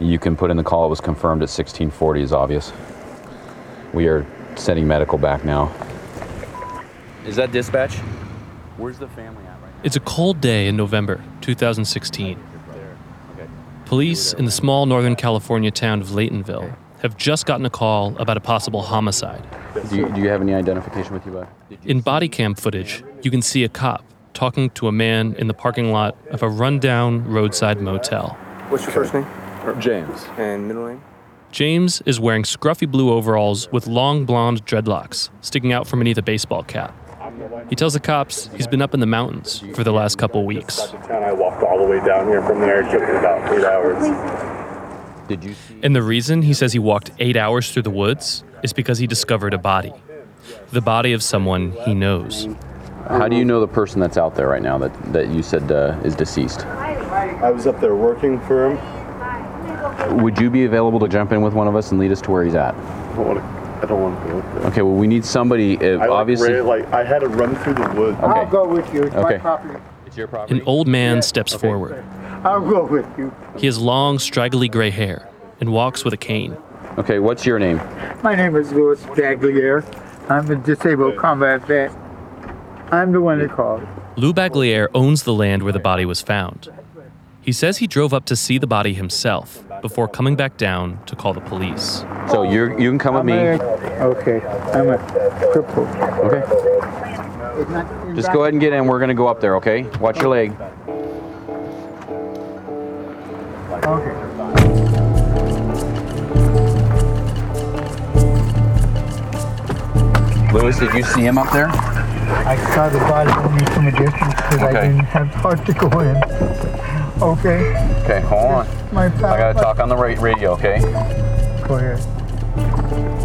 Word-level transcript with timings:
You 0.00 0.18
can 0.18 0.36
put 0.36 0.50
in 0.50 0.56
the 0.56 0.62
call. 0.62 0.86
It 0.86 0.90
was 0.90 1.00
confirmed 1.00 1.40
at 1.40 1.48
1640 1.48 2.22
is 2.22 2.32
obvious. 2.32 2.72
We 3.94 4.08
are 4.08 4.26
sending 4.56 4.86
medical 4.86 5.16
back 5.16 5.44
now. 5.44 5.72
Is 7.24 7.36
that 7.36 7.50
dispatch? 7.50 7.94
Where's 8.76 8.98
the 8.98 9.08
family 9.08 9.42
at 9.44 9.62
right 9.62 9.74
now? 9.74 9.80
It's 9.84 9.96
a 9.96 10.00
cold 10.00 10.40
day 10.40 10.68
in 10.68 10.76
November 10.76 11.22
2016. 11.40 12.38
Police 13.86 14.32
in 14.34 14.44
the 14.44 14.50
small 14.50 14.84
Northern 14.84 15.16
California 15.16 15.70
town 15.70 16.00
of 16.00 16.08
Laytonville 16.08 16.76
have 17.02 17.16
just 17.16 17.46
gotten 17.46 17.64
a 17.64 17.70
call 17.70 18.16
about 18.18 18.36
a 18.36 18.40
possible 18.40 18.82
homicide. 18.82 19.42
Do 19.90 19.96
you, 19.96 20.08
do 20.10 20.20
you 20.20 20.28
have 20.28 20.42
any 20.42 20.54
identification 20.54 21.14
with 21.14 21.24
you, 21.24 21.32
bud? 21.32 21.48
In 21.84 22.00
body 22.00 22.28
cam 22.28 22.54
footage, 22.54 23.02
you 23.22 23.30
can 23.30 23.42
see 23.42 23.64
a 23.64 23.68
cop 23.68 24.04
talking 24.34 24.70
to 24.70 24.88
a 24.88 24.92
man 24.92 25.34
in 25.38 25.46
the 25.46 25.54
parking 25.54 25.92
lot 25.92 26.16
of 26.30 26.42
a 26.42 26.48
rundown 26.48 27.24
roadside 27.24 27.80
motel. 27.80 28.30
What's 28.68 28.84
your 28.84 28.92
first 28.92 29.14
name 29.14 29.26
James. 29.74 30.24
and 30.36 30.68
middle 30.68 30.88
name? 30.88 31.02
James 31.52 32.02
is 32.04 32.20
wearing 32.20 32.42
scruffy 32.42 32.90
blue 32.90 33.10
overalls 33.10 33.70
with 33.72 33.86
long 33.86 34.24
blonde 34.24 34.66
dreadlocks 34.66 35.30
sticking 35.40 35.72
out 35.72 35.86
from 35.86 36.00
beneath 36.00 36.18
a 36.18 36.22
baseball 36.22 36.62
cap. 36.62 36.94
He 37.68 37.76
tells 37.76 37.94
the 37.94 38.00
cops 38.00 38.48
he's 38.54 38.66
been 38.66 38.82
up 38.82 38.94
in 38.94 39.00
the 39.00 39.06
mountains 39.06 39.62
for 39.74 39.82
the 39.82 39.92
last 39.92 40.18
couple 40.18 40.44
weeks. 40.44 40.92
And 41.10 41.24
I 41.24 41.32
walked 41.32 41.62
all 41.62 41.78
the 41.78 41.84
way 41.84 42.04
down 42.04 42.28
here 42.28 42.42
from 42.42 42.60
there. 42.60 42.82
It 42.82 42.90
took 42.90 43.02
about 43.02 43.52
eight 43.52 43.64
hours. 43.64 45.28
Did 45.28 45.42
you 45.42 45.54
see? 45.54 45.80
And 45.82 45.94
the 45.94 46.02
reason 46.02 46.42
he 46.42 46.54
says 46.54 46.72
he 46.72 46.78
walked 46.78 47.10
eight 47.18 47.36
hours 47.36 47.72
through 47.72 47.82
the 47.82 47.90
woods 47.90 48.44
is 48.62 48.72
because 48.72 48.98
he 48.98 49.06
discovered 49.06 49.54
a 49.54 49.58
body. 49.58 49.92
The 50.70 50.80
body 50.80 51.12
of 51.12 51.22
someone 51.22 51.72
he 51.84 51.94
knows. 51.94 52.48
How 53.08 53.28
do 53.28 53.36
you 53.36 53.44
know 53.44 53.60
the 53.60 53.68
person 53.68 54.00
that's 54.00 54.16
out 54.16 54.34
there 54.34 54.48
right 54.48 54.62
now 54.62 54.78
that, 54.78 55.12
that 55.12 55.28
you 55.28 55.42
said 55.42 55.70
uh, 55.70 55.98
is 56.04 56.14
deceased? 56.14 56.66
I 56.66 57.50
was 57.50 57.66
up 57.66 57.80
there 57.80 57.94
working 57.94 58.40
for 58.40 58.70
him. 58.70 58.95
Would 60.14 60.38
you 60.38 60.50
be 60.50 60.64
available 60.64 60.98
to 61.00 61.08
jump 61.08 61.32
in 61.32 61.42
with 61.42 61.52
one 61.54 61.68
of 61.68 61.76
us 61.76 61.90
and 61.90 62.00
lead 62.00 62.12
us 62.12 62.20
to 62.22 62.30
where 62.30 62.44
he's 62.44 62.54
at? 62.54 62.74
I 62.74 63.14
don't 63.16 63.26
want 63.26 63.38
to. 63.38 63.56
I 63.76 63.84
don't 63.86 64.00
want 64.00 64.22
to 64.26 64.32
go 64.32 64.38
up 64.38 64.54
there. 64.54 64.66
Okay, 64.70 64.82
well, 64.82 64.94
we 64.94 65.06
need 65.06 65.24
somebody, 65.24 65.76
uh, 65.78 65.82
I 65.82 65.96
like, 65.96 66.10
obviously. 66.10 66.52
ran- 66.54 66.66
like 66.66 66.90
I 66.92 67.04
had 67.04 67.18
to 67.20 67.28
run 67.28 67.54
through 67.56 67.74
the 67.74 67.88
woods. 67.94 68.18
Okay. 68.18 68.26
I'll 68.26 68.46
go 68.46 68.66
with 68.66 68.92
you. 68.94 69.02
It's 69.02 69.14
Okay. 69.14 69.34
my 69.34 69.38
property. 69.38 69.78
It's 70.06 70.16
your 70.16 70.28
property. 70.28 70.58
An 70.60 70.66
old 70.66 70.88
man 70.88 71.20
steps 71.20 71.52
forward. 71.52 72.02
I'll 72.42 72.60
go 72.60 72.84
with 72.86 73.06
you. 73.18 73.34
He 73.58 73.66
has 73.66 73.78
long, 73.78 74.18
straggly 74.18 74.68
gray 74.68 74.90
hair 74.90 75.28
and 75.60 75.72
walks 75.72 76.04
with 76.04 76.14
a 76.14 76.16
cane. 76.16 76.56
Okay, 76.96 77.18
what's 77.18 77.44
your 77.44 77.58
name? 77.58 77.80
My 78.22 78.34
name 78.34 78.56
is 78.56 78.72
Louis 78.72 79.00
Bagliere. 79.02 79.84
I'm 80.30 80.50
a 80.50 80.56
disabled 80.56 81.16
combat 81.18 81.66
vet. 81.66 81.92
I'm 82.90 83.12
the 83.12 83.20
one 83.20 83.40
that 83.40 83.50
called. 83.50 83.86
Lou 84.16 84.32
Bagliere 84.32 84.88
owns 84.94 85.24
the 85.24 85.34
land 85.34 85.62
where 85.62 85.72
the 85.72 85.78
body 85.78 86.06
was 86.06 86.22
found. 86.22 86.70
He 87.42 87.52
says 87.52 87.78
he 87.78 87.86
drove 87.86 88.14
up 88.14 88.24
to 88.26 88.36
see 88.36 88.56
the 88.58 88.66
body 88.66 88.94
himself 88.94 89.62
before 89.82 90.08
coming 90.08 90.36
back 90.36 90.56
down 90.56 90.98
to 91.06 91.16
call 91.16 91.32
the 91.32 91.40
police. 91.40 92.04
So 92.30 92.42
you're, 92.42 92.78
you 92.78 92.90
can 92.90 92.98
come 92.98 93.14
with 93.14 93.20
I'm 93.20 93.26
me. 93.26 93.32
a- 93.34 94.04
okay, 94.04 94.40
I'm 94.72 94.88
a 94.88 94.98
cripple. 95.52 95.86
Okay. 96.26 96.42
Just 98.14 98.32
go 98.32 98.42
ahead 98.42 98.52
and 98.54 98.60
get 98.60 98.72
in. 98.72 98.86
We're 98.86 98.98
going 98.98 99.08
to 99.08 99.14
go 99.14 99.26
up 99.28 99.40
there, 99.40 99.56
okay? 99.56 99.82
Watch 100.00 100.18
your 100.18 100.28
leg. 100.28 100.52
Okay. 103.84 104.12
Lewis, 110.52 110.78
did 110.78 110.92
you 110.94 111.02
see 111.02 111.20
him 111.22 111.36
up 111.38 111.52
there? 111.52 111.68
I 111.68 112.56
saw 112.74 112.88
the 112.88 112.98
body 113.00 113.30
only 113.30 113.64
from 113.66 113.86
a 113.88 113.90
distance 113.90 114.34
because 114.34 114.62
I 114.62 114.72
didn't 114.88 115.04
have 115.04 115.28
heart 115.28 115.64
to 115.66 115.72
go 115.74 115.88
in. 116.00 116.16
Okay, 117.22 117.72
Okay, 118.06 118.20
hold 118.20 118.44
on. 118.52 118.94
my 118.94 119.08
pal. 119.08 119.34
I 119.34 119.36
got 119.36 119.52
to 119.54 119.58
talk 119.60 119.80
on 119.80 119.88
the 119.88 119.96
ra- 119.96 120.14
radio, 120.20 120.52
okay? 120.52 120.78
Go 121.66 121.74
ahead. 121.74 121.98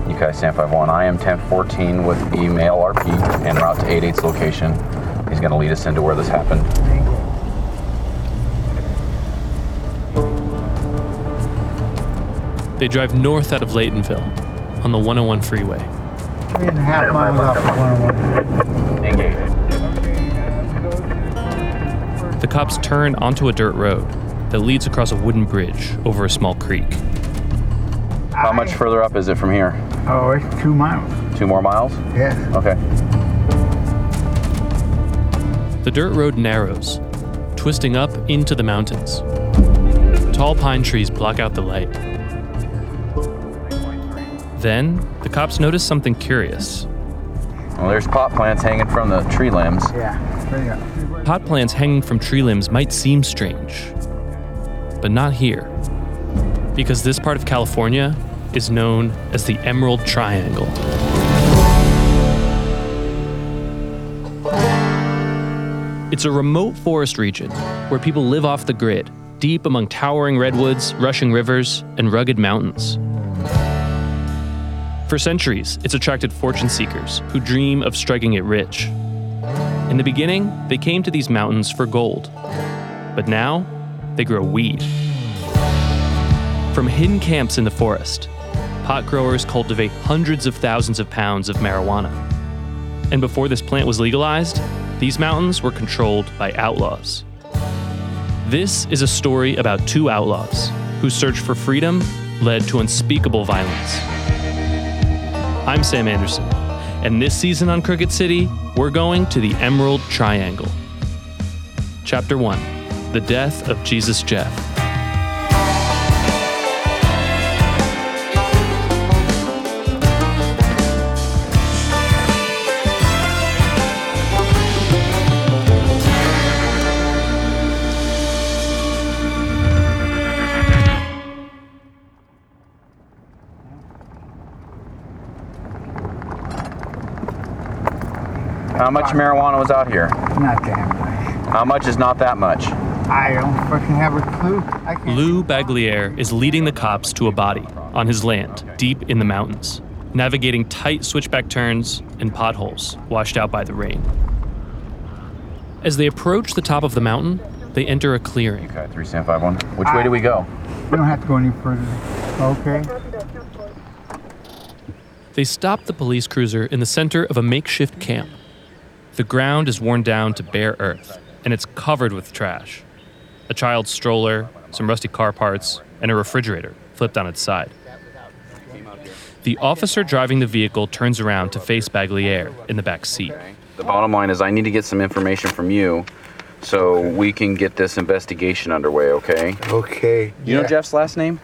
UK 0.09 0.33
Sam 0.33 0.55
51. 0.55 0.89
I 0.89 1.05
am 1.05 1.17
1014 1.19 2.03
with 2.03 2.17
email 2.33 2.77
RP 2.77 3.05
en 3.45 3.57
route 3.57 3.79
to 3.81 3.85
88's 3.85 4.23
location. 4.23 4.71
He's 5.29 5.39
going 5.39 5.51
to 5.51 5.55
lead 5.57 5.69
us 5.69 5.85
into 5.85 6.01
where 6.01 6.15
this 6.15 6.27
happened. 6.27 6.61
They 12.79 12.87
drive 12.87 13.13
north 13.13 13.53
out 13.53 13.61
of 13.61 13.69
Laytonville 13.69 14.83
on 14.83 14.91
the 14.91 14.97
101 14.97 15.43
freeway. 15.43 15.77
Three 15.77 16.69
and 16.69 16.77
a 16.79 16.81
half 16.81 17.13
miles 17.13 17.39
off 17.39 17.57
of 17.57 17.63
101. 17.65 19.05
Engage. 19.05 19.51
The 22.41 22.47
cops 22.47 22.79
turn 22.79 23.13
onto 23.15 23.47
a 23.47 23.53
dirt 23.53 23.75
road 23.75 24.07
that 24.51 24.59
leads 24.59 24.85
across 24.85 25.11
a 25.11 25.15
wooden 25.15 25.45
bridge 25.45 25.91
over 26.05 26.25
a 26.25 26.29
small 26.29 26.55
creek. 26.55 26.91
How 28.33 28.51
much 28.53 28.71
further 28.73 29.01
up 29.03 29.15
is 29.15 29.27
it 29.27 29.37
from 29.37 29.51
here? 29.51 29.73
Oh, 30.07 30.31
it's 30.31 30.61
two 30.61 30.73
miles. 30.73 31.37
Two 31.37 31.47
more 31.47 31.61
miles? 31.61 31.91
Yes. 32.13 32.35
Okay. 32.55 32.75
The 35.83 35.91
dirt 35.91 36.13
road 36.13 36.37
narrows, 36.37 36.99
twisting 37.55 37.95
up 37.95 38.11
into 38.29 38.53
the 38.53 38.63
mountains. 38.63 39.21
Tall 40.35 40.55
pine 40.55 40.83
trees 40.83 41.09
block 41.09 41.39
out 41.39 41.53
the 41.53 41.61
light. 41.61 41.91
Then, 44.61 44.97
the 45.23 45.29
cops 45.29 45.59
notice 45.59 45.83
something 45.83 46.13
curious. 46.13 46.85
Well, 47.77 47.89
there's 47.89 48.05
pot 48.05 48.31
plants 48.33 48.61
hanging 48.61 48.87
from 48.87 49.09
the 49.09 49.21
tree 49.23 49.49
limbs. 49.49 49.83
Yeah. 49.93 50.17
Bring 50.49 50.67
it 50.67 50.71
up. 50.71 51.25
Pot 51.25 51.45
plants 51.45 51.73
hanging 51.73 52.01
from 52.03 52.19
tree 52.19 52.43
limbs 52.43 52.69
might 52.69 52.93
seem 52.93 53.23
strange, 53.23 53.85
but 55.01 55.11
not 55.11 55.33
here. 55.33 55.63
Because 56.75 57.03
this 57.03 57.19
part 57.19 57.37
of 57.37 57.45
California 57.45 58.15
is 58.53 58.69
known 58.69 59.11
as 59.33 59.45
the 59.45 59.57
Emerald 59.59 60.05
Triangle. 60.05 60.67
It's 66.11 66.25
a 66.25 66.31
remote 66.31 66.77
forest 66.77 67.17
region 67.17 67.49
where 67.89 67.99
people 67.99 68.25
live 68.25 68.45
off 68.45 68.65
the 68.65 68.73
grid, 68.73 69.09
deep 69.39 69.65
among 69.65 69.87
towering 69.87 70.37
redwoods, 70.37 70.93
rushing 70.95 71.31
rivers, 71.31 71.85
and 71.97 72.11
rugged 72.11 72.37
mountains. 72.37 72.99
For 75.09 75.17
centuries, 75.17 75.79
it's 75.83 75.93
attracted 75.93 76.31
fortune 76.31 76.69
seekers 76.69 77.19
who 77.29 77.39
dream 77.39 77.81
of 77.81 77.95
striking 77.95 78.33
it 78.33 78.43
rich. 78.43 78.85
In 79.89 79.97
the 79.97 80.03
beginning, 80.03 80.51
they 80.67 80.77
came 80.77 81.03
to 81.03 81.11
these 81.11 81.29
mountains 81.29 81.71
for 81.71 81.85
gold, 81.85 82.29
but 83.15 83.27
now 83.27 83.65
they 84.15 84.23
grow 84.23 84.41
weed. 84.41 84.81
From 86.73 86.87
hidden 86.87 87.19
camps 87.19 87.57
in 87.57 87.63
the 87.63 87.71
forest, 87.71 88.29
pot 88.85 89.05
growers 89.05 89.45
cultivate 89.45 89.91
hundreds 89.91 90.45
of 90.45 90.55
thousands 90.55 90.99
of 90.99 91.09
pounds 91.09 91.49
of 91.49 91.57
marijuana. 91.57 92.11
And 93.11 93.19
before 93.19 93.47
this 93.47 93.61
plant 93.61 93.87
was 93.87 93.99
legalized, 93.99 94.61
these 94.99 95.19
mountains 95.19 95.61
were 95.61 95.71
controlled 95.71 96.31
by 96.37 96.53
outlaws. 96.53 97.25
This 98.47 98.85
is 98.87 99.01
a 99.01 99.07
story 99.07 99.55
about 99.57 99.85
two 99.87 100.09
outlaws 100.09 100.71
whose 101.01 101.13
search 101.13 101.39
for 101.39 101.55
freedom 101.55 102.01
led 102.41 102.67
to 102.67 102.79
unspeakable 102.79 103.45
violence. 103.45 103.99
I'm 105.67 105.83
Sam 105.83 106.07
Anderson, 106.07 106.43
and 107.03 107.21
this 107.21 107.37
season 107.37 107.69
on 107.69 107.81
Crooked 107.81 108.11
City, 108.11 108.49
we're 108.75 108.89
going 108.89 109.25
to 109.27 109.39
the 109.39 109.53
Emerald 109.55 110.01
Triangle. 110.09 110.67
Chapter 112.03 112.37
1 112.37 112.80
The 113.11 113.19
Death 113.19 113.67
of 113.67 113.83
Jesus 113.83 114.23
Jeff. 114.23 114.49
How 138.77 138.89
How 138.89 138.89
much 138.89 139.07
marijuana 139.07 139.59
was 139.59 139.69
out 139.69 139.91
here? 139.91 140.07
Not 140.07 140.63
that 140.63 140.95
much. 140.97 141.49
How 141.49 141.65
much 141.65 141.87
is 141.87 141.97
not 141.97 142.17
that 142.19 142.37
much? 142.37 142.90
I 143.09 143.33
don't 143.33 143.53
fucking 143.69 143.95
have 143.95 144.15
a 144.15 144.21
clue. 144.39 144.59
I 144.85 144.95
can't. 144.95 145.17
Lou 145.17 145.43
Bagliere 145.43 146.17
is 146.17 146.31
leading 146.31 146.65
the 146.65 146.71
cops 146.71 147.13
to 147.13 147.27
a 147.27 147.31
body 147.31 147.65
on 147.93 148.07
his 148.07 148.23
land, 148.23 148.63
deep 148.77 149.09
in 149.09 149.19
the 149.19 149.25
mountains, 149.25 149.81
navigating 150.13 150.65
tight 150.65 151.03
switchback 151.03 151.49
turns 151.49 152.01
and 152.19 152.33
potholes 152.33 152.97
washed 153.09 153.37
out 153.37 153.51
by 153.51 153.63
the 153.63 153.73
rain. 153.73 154.01
As 155.83 155.97
they 155.97 156.05
approach 156.05 156.53
the 156.53 156.61
top 156.61 156.83
of 156.83 156.93
the 156.93 157.01
mountain, 157.01 157.39
they 157.73 157.85
enter 157.85 158.13
a 158.13 158.19
clearing. 158.19 158.65
Okay, 158.65 158.87
3751. 158.93 159.77
Which 159.77 159.87
way 159.93 160.03
do 160.03 160.11
we 160.11 160.19
go? 160.19 160.45
We 160.89 160.97
don't 160.97 161.07
have 161.07 161.21
to 161.21 161.27
go 161.27 161.37
any 161.37 161.51
further. 161.61 161.85
Okay. 162.39 162.83
They 165.33 165.43
stop 165.43 165.85
the 165.85 165.93
police 165.93 166.27
cruiser 166.27 166.65
in 166.65 166.79
the 166.79 166.85
center 166.85 167.23
of 167.23 167.37
a 167.37 167.41
makeshift 167.41 167.99
camp. 167.99 168.29
The 169.15 169.23
ground 169.23 169.67
is 169.67 169.81
worn 169.81 170.03
down 170.03 170.33
to 170.35 170.43
bare 170.43 170.75
earth, 170.79 171.19
and 171.43 171.53
it's 171.53 171.65
covered 171.65 172.13
with 172.13 172.31
trash 172.31 172.83
a 173.51 173.53
child's 173.53 173.91
stroller, 173.91 174.47
some 174.71 174.89
rusty 174.89 175.09
car 175.09 175.33
parts, 175.33 175.81
and 176.01 176.09
a 176.09 176.15
refrigerator 176.15 176.73
flipped 176.93 177.17
on 177.17 177.27
its 177.27 177.41
side. 177.41 177.69
The 179.43 179.57
officer 179.57 180.05
driving 180.05 180.39
the 180.39 180.47
vehicle 180.47 180.87
turns 180.87 181.19
around 181.19 181.51
to 181.51 181.59
face 181.59 181.89
Bagliere 181.89 182.53
in 182.69 182.77
the 182.77 182.83
back 182.83 183.05
seat. 183.05 183.33
The 183.75 183.83
bottom 183.83 184.13
line 184.13 184.29
is 184.29 184.41
I 184.41 184.51
need 184.51 184.63
to 184.63 184.71
get 184.71 184.85
some 184.85 185.01
information 185.01 185.49
from 185.49 185.69
you 185.69 186.05
so 186.61 187.01
we 187.01 187.33
can 187.33 187.55
get 187.55 187.75
this 187.75 187.97
investigation 187.97 188.71
underway, 188.71 189.11
okay? 189.11 189.57
Okay. 189.67 190.33
You 190.45 190.61
know 190.61 190.63
Jeff's 190.63 190.93
last 190.93 191.17
name? 191.17 191.41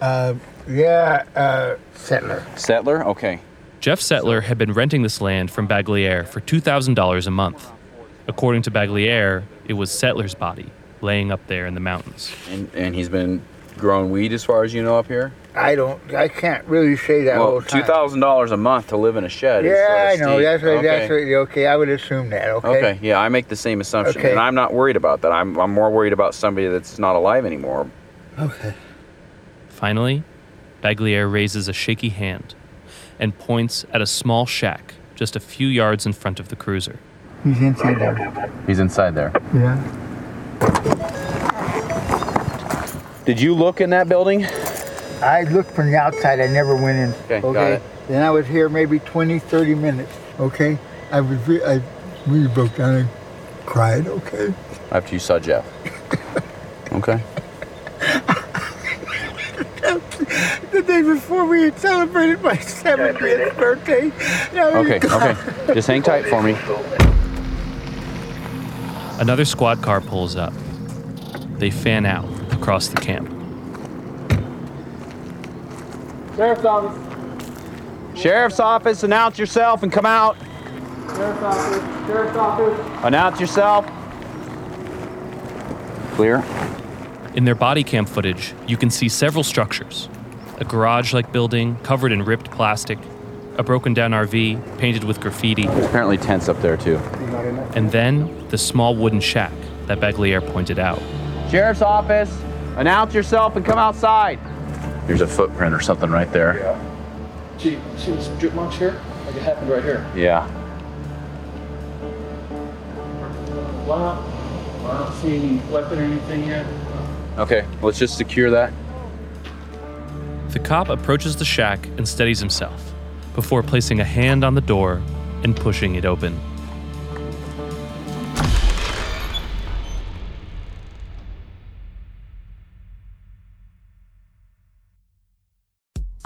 Uh, 0.00 0.34
yeah, 0.68 1.24
uh, 1.34 1.76
settler. 1.94 2.46
Settler? 2.54 3.04
Okay. 3.04 3.40
Jeff 3.80 4.00
Settler 4.00 4.42
had 4.42 4.58
been 4.58 4.72
renting 4.72 5.02
this 5.02 5.20
land 5.20 5.50
from 5.50 5.66
Bagliere 5.66 6.24
for 6.28 6.40
$2,000 6.40 7.26
a 7.26 7.30
month. 7.30 7.68
According 8.28 8.62
to 8.62 8.70
Bagliere, 8.70 9.42
it 9.66 9.72
was 9.72 9.90
Settler's 9.90 10.34
body 10.34 10.70
laying 11.00 11.30
up 11.32 11.46
there 11.46 11.66
in 11.66 11.74
the 11.74 11.80
mountains. 11.80 12.32
And, 12.50 12.70
and 12.74 12.94
he's 12.94 13.08
been 13.08 13.42
growing 13.76 14.10
weed 14.10 14.32
as 14.32 14.42
far 14.44 14.64
as 14.64 14.72
you 14.72 14.82
know 14.82 14.98
up 14.98 15.06
here? 15.06 15.32
I 15.54 15.74
don't. 15.74 16.14
I 16.14 16.28
can't 16.28 16.64
really 16.66 16.96
say 16.96 17.24
that 17.24 17.38
Well, 17.38 17.50
whole 17.52 17.62
time. 17.62 17.82
$2,000 17.82 18.50
a 18.52 18.56
month 18.56 18.88
to 18.88 18.96
live 18.96 19.16
in 19.16 19.24
a 19.24 19.28
shed 19.28 19.64
uh, 19.64 19.68
Yeah, 19.68 19.86
sorta 19.86 20.00
I 20.10 20.16
know. 20.16 20.34
steep. 20.36 20.42
That's 20.44 20.62
what. 20.62 20.70
okay. 20.72 20.86
That's 20.86 21.10
what. 21.10 21.18
Okay, 21.50 21.66
I 21.66 21.76
would 21.76 21.88
assume 21.88 22.30
that. 22.30 22.50
Okay. 22.50 22.68
Okay, 22.68 22.98
yeah, 23.02 23.18
I 23.18 23.28
make 23.28 23.48
the 23.48 23.56
same 23.56 23.80
assumption. 23.80 24.18
Okay. 24.20 24.30
And 24.32 24.40
I'm 24.40 24.54
not 24.54 24.74
worried 24.74 24.96
about 24.96 25.22
that. 25.22 25.32
I'm, 25.32 25.58
I'm 25.58 25.72
more 25.72 25.90
worried 25.90 26.12
about 26.12 26.34
somebody 26.34 26.68
that's 26.68 26.98
not 26.98 27.16
alive 27.16 27.46
anymore. 27.46 27.90
Okay. 28.38 28.74
Finally, 29.68 30.24
Bagliere 30.82 31.30
raises 31.30 31.68
a 31.68 31.72
shaky 31.72 32.10
hand 32.10 32.54
and 33.18 33.38
points 33.38 33.84
at 33.92 34.02
a 34.02 34.06
small 34.06 34.44
shack 34.46 34.94
just 35.14 35.36
a 35.36 35.40
few 35.40 35.66
yards 35.68 36.04
in 36.04 36.12
front 36.12 36.38
of 36.38 36.48
the 36.48 36.56
cruiser. 36.56 36.98
He's 37.44 37.60
inside 37.62 37.98
there. 37.98 38.52
He's 38.66 38.78
inside 38.78 39.14
there. 39.14 39.32
Yeah. 39.54 39.82
Did 43.24 43.40
you 43.40 43.54
look 43.54 43.80
in 43.80 43.90
that 43.90 44.08
building? 44.08 44.46
I 45.20 45.42
looked 45.50 45.72
from 45.72 45.90
the 45.90 45.96
outside. 45.96 46.38
I 46.40 46.46
never 46.46 46.76
went 46.76 46.98
in. 46.98 47.12
Okay, 47.24 47.40
got 47.40 47.72
it. 47.72 47.82
Then 48.06 48.22
I 48.22 48.30
was 48.30 48.46
here 48.46 48.68
maybe 48.68 49.00
20, 49.00 49.40
30 49.40 49.74
minutes. 49.74 50.12
Okay. 50.38 50.78
I 51.10 51.20
was. 51.20 51.38
Re- 51.48 51.64
I 51.64 51.82
really 52.26 52.48
broke 52.48 52.76
down 52.76 52.94
and 52.94 53.08
cried. 53.64 54.06
Okay. 54.06 54.54
After 54.92 55.14
you 55.14 55.18
saw 55.18 55.38
Jeff. 55.38 55.66
okay. 56.92 57.20
The 60.70 60.82
day 60.82 61.02
before 61.02 61.46
we 61.46 61.62
had 61.62 61.78
celebrated 61.78 62.42
my 62.42 62.56
70th 62.56 63.56
birthday. 63.56 64.12
Now 64.54 64.68
Okay, 64.80 64.96
okay. 64.96 65.74
Just 65.74 65.88
hang 65.88 66.02
tight 66.02 66.26
for 66.26 66.42
me. 66.42 66.56
Another 69.18 69.44
squad 69.44 69.82
car 69.82 70.00
pulls 70.00 70.36
up. 70.36 70.52
They 71.58 71.70
fan 71.70 72.04
out 72.04 72.26
across 72.52 72.88
the 72.88 73.00
camp. 73.00 73.30
Sheriff's 76.36 76.64
office. 76.64 78.20
Sheriff's 78.20 78.60
office, 78.60 79.02
announce 79.02 79.38
yourself 79.38 79.82
and 79.82 79.90
come 79.90 80.04
out. 80.04 80.36
Sheriff's 81.14 81.42
office. 81.42 82.06
Sheriff's 82.06 82.36
office. 82.36 83.04
Announce 83.04 83.40
yourself. 83.40 83.86
Clear. 86.14 86.44
In 87.34 87.44
their 87.44 87.54
body 87.54 87.84
cam 87.84 88.04
footage, 88.04 88.54
you 88.66 88.76
can 88.76 88.90
see 88.90 89.08
several 89.08 89.44
structures 89.44 90.08
a 90.58 90.64
garage 90.64 91.12
like 91.12 91.32
building 91.32 91.76
covered 91.82 92.12
in 92.12 92.22
ripped 92.22 92.50
plastic, 92.50 92.98
a 93.58 93.62
broken 93.62 93.92
down 93.92 94.12
RV 94.12 94.78
painted 94.78 95.04
with 95.04 95.20
graffiti, 95.20 95.66
Apparently 95.66 96.16
tents 96.16 96.48
up 96.48 96.60
there 96.62 96.78
too. 96.78 96.98
And 97.74 97.90
then 97.90 98.48
the 98.48 98.58
small 98.58 98.96
wooden 98.96 99.20
shack 99.20 99.52
that 99.86 100.00
Bagliere 100.00 100.46
pointed 100.52 100.78
out. 100.78 101.00
Sheriff's 101.50 101.82
office, 101.82 102.36
announce 102.76 103.14
yourself 103.14 103.56
and 103.56 103.64
come 103.64 103.78
outside. 103.78 104.38
There's 105.06 105.20
a 105.20 105.26
footprint 105.26 105.74
or 105.74 105.80
something 105.80 106.10
right 106.10 106.30
there. 106.32 106.58
Yeah. 106.58 107.58
See, 107.58 107.78
see 107.96 108.12
this 108.12 108.28
drip 108.38 108.54
marks 108.54 108.76
here? 108.76 109.00
Like 109.26 109.36
it 109.36 109.42
happened 109.42 109.70
right 109.70 109.82
here. 109.82 110.06
Yeah. 110.14 110.46
Wow. 113.86 114.32
I 114.84 115.04
don't 115.04 115.14
see 115.14 115.36
any 115.36 115.72
weapon 115.72 115.98
or 115.98 116.02
anything 116.02 116.44
yet. 116.44 116.66
Okay, 117.38 117.66
let's 117.82 117.98
just 117.98 118.16
secure 118.16 118.50
that. 118.50 118.72
The 120.50 120.58
cop 120.58 120.88
approaches 120.88 121.36
the 121.36 121.44
shack 121.44 121.86
and 121.98 122.08
steadies 122.08 122.40
himself 122.40 122.92
before 123.34 123.62
placing 123.62 124.00
a 124.00 124.04
hand 124.04 124.42
on 124.42 124.54
the 124.54 124.60
door 124.60 125.02
and 125.42 125.54
pushing 125.54 125.96
it 125.96 126.04
open. 126.04 126.40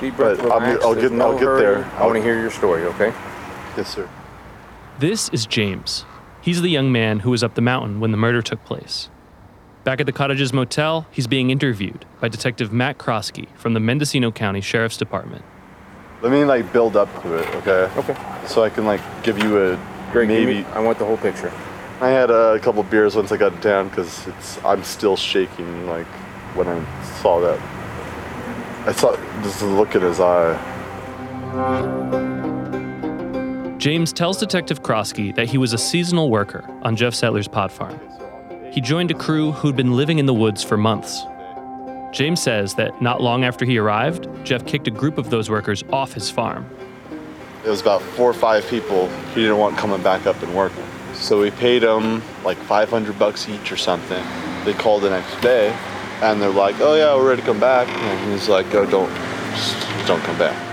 Deep 0.00 0.16
breath, 0.16 0.38
But 0.38 0.52
I'll. 0.52 0.60
I'll 0.82 0.94
There's 0.94 1.10
get- 1.10 1.20
I'll 1.20 1.32
no 1.32 1.38
get 1.38 1.58
there. 1.58 1.84
I 1.98 2.04
want 2.06 2.16
to 2.16 2.22
hear 2.22 2.38
your 2.40 2.50
story, 2.50 2.84
okay? 2.84 3.12
Yes, 3.76 3.88
sir. 3.94 4.08
This 4.98 5.28
is 5.30 5.46
James. 5.46 6.04
He's 6.40 6.62
the 6.62 6.68
young 6.68 6.90
man 6.92 7.20
who 7.20 7.30
was 7.30 7.42
up 7.42 7.54
the 7.54 7.60
mountain 7.60 8.00
when 8.00 8.10
the 8.10 8.16
murder 8.16 8.40
took 8.42 8.64
place. 8.64 9.10
Back 9.84 10.00
at 10.00 10.06
the 10.06 10.12
Cottages 10.12 10.52
Motel, 10.52 11.06
he's 11.10 11.26
being 11.26 11.50
interviewed 11.50 12.04
by 12.20 12.28
Detective 12.28 12.72
Matt 12.72 12.98
Krosky 12.98 13.48
from 13.56 13.74
the 13.74 13.80
Mendocino 13.80 14.30
County 14.30 14.60
Sheriff's 14.60 14.96
Department. 14.96 15.44
Let 16.22 16.32
me 16.32 16.44
like 16.44 16.72
build 16.72 16.96
up 16.96 17.08
to 17.22 17.34
it, 17.34 17.48
okay? 17.56 17.90
Okay. 17.98 18.16
So 18.46 18.62
I 18.64 18.70
can 18.70 18.84
like 18.86 19.00
give 19.22 19.38
you 19.38 19.72
a 19.72 19.78
Great. 20.12 20.28
maybe. 20.28 20.60
me- 20.60 20.64
I 20.74 20.80
want 20.80 20.98
the 20.98 21.04
whole 21.04 21.16
picture. 21.16 21.52
I 22.00 22.08
had 22.10 22.30
uh, 22.30 22.54
a 22.54 22.60
couple 22.60 22.82
beers 22.84 23.16
once 23.16 23.32
I 23.32 23.36
got 23.36 23.60
down 23.60 23.88
because 23.88 24.26
it's 24.28 24.62
I'm 24.64 24.84
still 24.84 25.16
shaking 25.16 25.86
like 25.88 26.06
when 26.54 26.68
I 26.68 26.84
saw 27.20 27.40
that. 27.40 27.58
I 28.88 28.92
saw 28.92 29.14
just 29.42 29.60
the 29.60 29.66
look 29.66 29.94
in 29.94 30.00
his 30.00 30.18
eye. 30.18 30.56
James 33.76 34.14
tells 34.14 34.38
Detective 34.38 34.82
Krosky 34.82 35.34
that 35.34 35.46
he 35.46 35.58
was 35.58 35.74
a 35.74 35.78
seasonal 35.78 36.30
worker 36.30 36.64
on 36.80 36.96
Jeff 36.96 37.12
Settler's 37.12 37.48
pot 37.48 37.70
farm. 37.70 38.00
He 38.72 38.80
joined 38.80 39.10
a 39.10 39.14
crew 39.14 39.52
who'd 39.52 39.76
been 39.76 39.92
living 39.94 40.18
in 40.18 40.24
the 40.24 40.32
woods 40.32 40.64
for 40.64 40.78
months. 40.78 41.26
James 42.12 42.40
says 42.40 42.76
that 42.76 43.02
not 43.02 43.20
long 43.20 43.44
after 43.44 43.66
he 43.66 43.76
arrived, 43.76 44.26
Jeff 44.42 44.64
kicked 44.64 44.88
a 44.88 44.90
group 44.90 45.18
of 45.18 45.28
those 45.28 45.50
workers 45.50 45.84
off 45.92 46.14
his 46.14 46.30
farm. 46.30 46.64
It 47.66 47.68
was 47.68 47.82
about 47.82 48.00
four 48.00 48.30
or 48.30 48.32
five 48.32 48.66
people 48.68 49.10
he 49.34 49.42
didn't 49.42 49.58
want 49.58 49.76
coming 49.76 50.02
back 50.02 50.26
up 50.26 50.42
and 50.42 50.56
working. 50.56 50.84
So 51.12 51.42
we 51.42 51.50
paid 51.50 51.80
them 51.80 52.22
like 52.42 52.56
500 52.56 53.18
bucks 53.18 53.50
each 53.50 53.70
or 53.70 53.76
something. 53.76 54.24
They 54.64 54.72
called 54.72 55.02
the 55.02 55.10
next 55.10 55.38
day 55.42 55.76
and 56.22 56.42
they're 56.42 56.50
like, 56.50 56.80
oh 56.80 56.94
yeah, 56.94 57.14
we're 57.14 57.28
ready 57.28 57.42
to 57.42 57.46
come 57.46 57.60
back. 57.60 57.88
And 57.88 58.32
he's 58.32 58.48
like, 58.48 58.66
oh, 58.74 58.86
don't, 58.86 59.12
don't 60.06 60.22
come 60.22 60.38
back. 60.38 60.64